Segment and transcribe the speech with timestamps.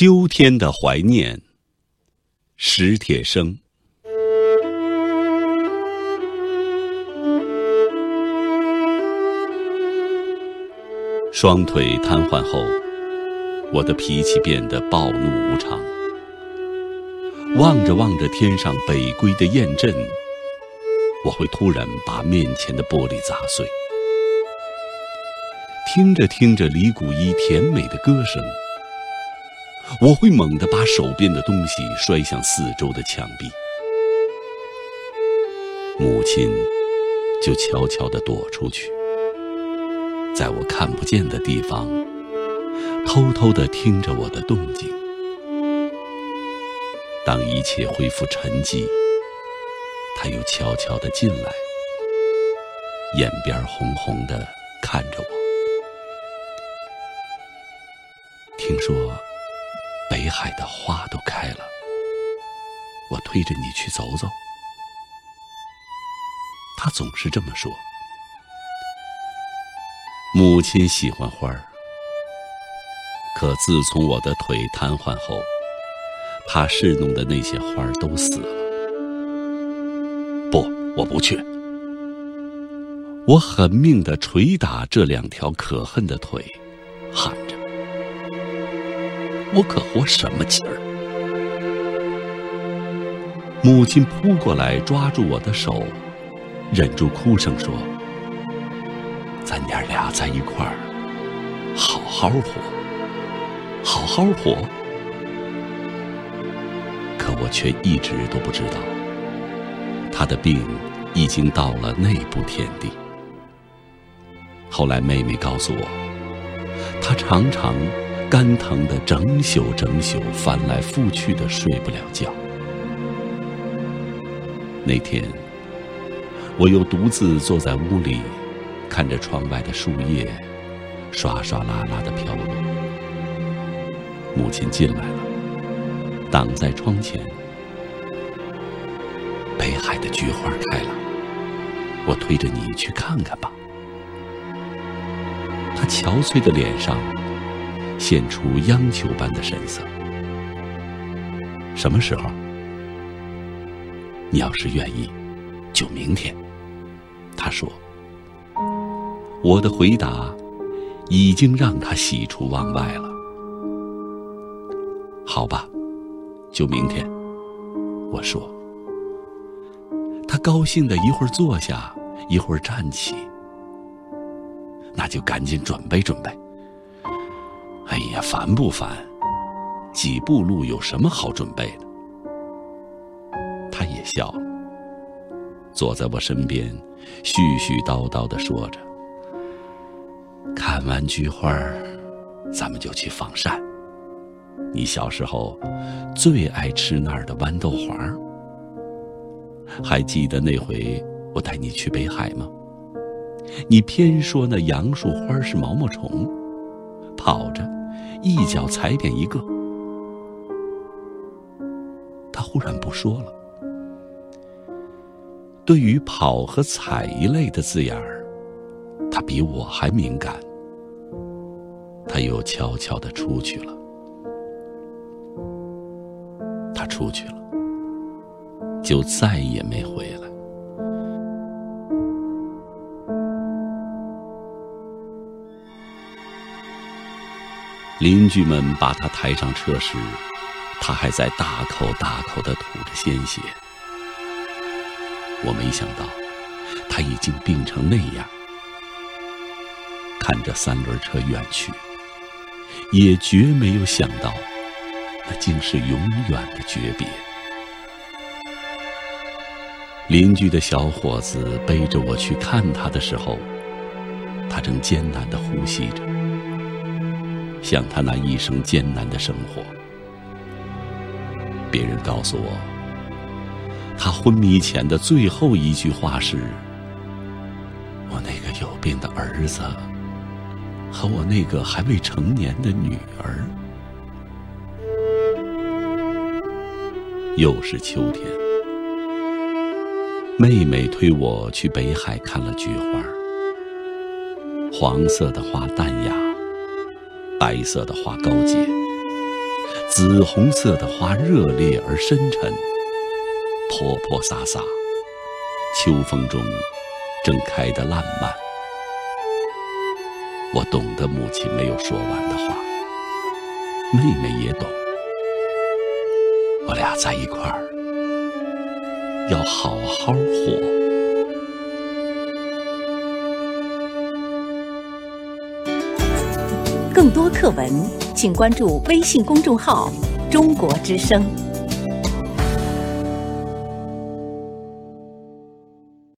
[0.00, 1.40] 秋天的怀念，
[2.56, 3.58] 史铁生。
[11.32, 12.64] 双腿瘫痪后，
[13.72, 15.80] 我的脾气变得暴怒无常。
[17.56, 19.92] 望着望着天上北归的雁阵，
[21.24, 23.66] 我会突然把面前的玻璃砸碎。
[25.92, 28.40] 听着听着李谷一甜美的歌声，
[30.00, 33.50] 我会猛地把手边的东西摔向四周的墙壁。
[35.98, 36.48] 母亲
[37.42, 38.92] 就悄悄地躲出去。
[40.36, 41.88] 在我看不见的地方，
[43.04, 44.88] 偷偷地听着我的动静。
[47.26, 48.86] 当一切恢复沉寂，
[50.16, 51.50] 他又悄悄地进来，
[53.16, 54.46] 眼边红红的
[54.80, 55.26] 看着我。
[58.56, 58.94] 听说
[60.28, 61.64] 北海的花都开了，
[63.10, 64.28] 我推着你去走走。
[66.76, 67.72] 他总是这么说。
[70.34, 71.64] 母亲喜欢花儿，
[73.38, 75.40] 可自从我的腿瘫痪后，
[76.46, 78.48] 她侍弄的那些花儿都死了。
[80.52, 81.42] 不，我不去。
[83.26, 86.44] 我狠命地捶打这两条可恨的腿，
[87.14, 87.56] 喊着
[89.54, 90.78] ：“我可活什么劲儿？”
[93.62, 95.84] 母亲扑过来抓住我的手，
[96.72, 97.74] 忍住哭声说。
[99.44, 100.74] 咱娘俩在一块儿，
[101.74, 102.60] 好好活，
[103.82, 104.58] 好好活。
[107.16, 108.78] 可我却一直都不知道，
[110.12, 110.62] 他的病
[111.14, 112.90] 已经到了那步田地。
[114.70, 115.88] 后来妹妹告诉我，
[117.00, 117.74] 他常常
[118.30, 122.30] 肝疼的整宿整宿，翻来覆去的睡不了觉。
[124.84, 125.24] 那天，
[126.58, 128.20] 我又独自坐在屋里。
[128.90, 130.26] 看着窗外的树叶，
[131.12, 132.44] 刷刷啦啦的飘落。
[134.34, 135.14] 母亲进来了，
[136.30, 137.20] 挡在窗前。
[139.58, 140.90] 北海的菊花开了，
[142.06, 143.52] 我推着你去看看吧。
[145.76, 146.96] 她憔悴的脸上
[147.98, 149.82] 现出央求般的神色。
[151.74, 152.30] 什么时候？
[154.30, 155.10] 你要是愿意，
[155.72, 156.34] 就明天。
[157.36, 157.70] 他说。
[159.42, 160.34] 我的回答
[161.08, 163.08] 已经让他喜出望外了。
[165.24, 165.68] 好吧，
[166.50, 167.08] 就明天。
[168.10, 168.50] 我说。
[170.26, 171.94] 他高兴的一会儿坐下，
[172.28, 173.14] 一会儿站起。
[174.94, 176.36] 那就赶紧准备准备。
[177.98, 178.90] 哎呀，烦不烦？
[179.92, 181.86] 几步路有什么好准备的？
[183.72, 184.40] 他也笑了，
[185.72, 186.72] 坐在我身边，
[187.24, 188.78] 絮絮叨叨的说着。
[190.54, 191.52] 看完菊花
[192.52, 193.60] 咱们就去仿膳。
[194.72, 195.58] 你小时候
[196.14, 198.16] 最爱吃那儿的豌豆黄
[199.82, 201.04] 还记得那回
[201.34, 202.48] 我带你去北海吗？
[203.68, 206.30] 你偏说那杨树花是毛毛虫，
[207.16, 207.68] 跑着
[208.22, 209.38] 一脚踩扁一个。
[212.32, 213.32] 他忽然不说了。
[215.64, 218.24] 对于“跑”和“踩”一类的字眼儿，
[219.10, 220.34] 他比我还敏感。
[222.08, 223.76] 他又悄悄的出去了。
[226.74, 227.34] 他出去了，
[228.82, 230.28] 就再也没回来。
[237.98, 239.96] 邻居们把他抬上车时，
[240.80, 243.40] 他还在大口大口地吐着鲜血。
[245.42, 246.08] 我没想到，
[246.88, 248.24] 他已经病成那样。
[250.20, 251.72] 看着三轮车远去。
[252.92, 254.32] 也绝没有想到，
[255.28, 257.06] 那竟是永远的诀别。
[260.06, 263.38] 邻居的小伙子背着我去看他的时候，
[264.48, 266.02] 他正艰难地呼吸着，
[267.62, 269.62] 像他那一生艰难的生活。
[271.70, 272.56] 别人告诉我，
[273.98, 276.38] 他昏迷前的最后一句话是
[278.10, 279.60] ：“我那个有病的儿子。”
[280.90, 283.44] 和我那个还未成年的女儿，
[287.36, 288.24] 又是秋天。
[290.38, 293.04] 妹妹推我去北海看了菊花，
[294.72, 296.14] 黄色的花淡雅，
[297.38, 298.66] 白色的花高洁，
[299.88, 302.52] 紫红色的花热烈而深沉，
[303.70, 304.60] 泼泼洒洒，
[305.76, 306.40] 秋风中
[307.24, 308.34] 正开得烂漫。
[310.52, 312.56] 我懂得母亲没有说完的话，
[313.92, 314.66] 妹妹也懂，
[316.66, 317.62] 我俩在一块儿
[319.30, 320.77] 要好好活。
[327.08, 327.72] 更多课文，
[328.14, 329.90] 请关注微信公众号
[330.30, 331.24] “中国之声”。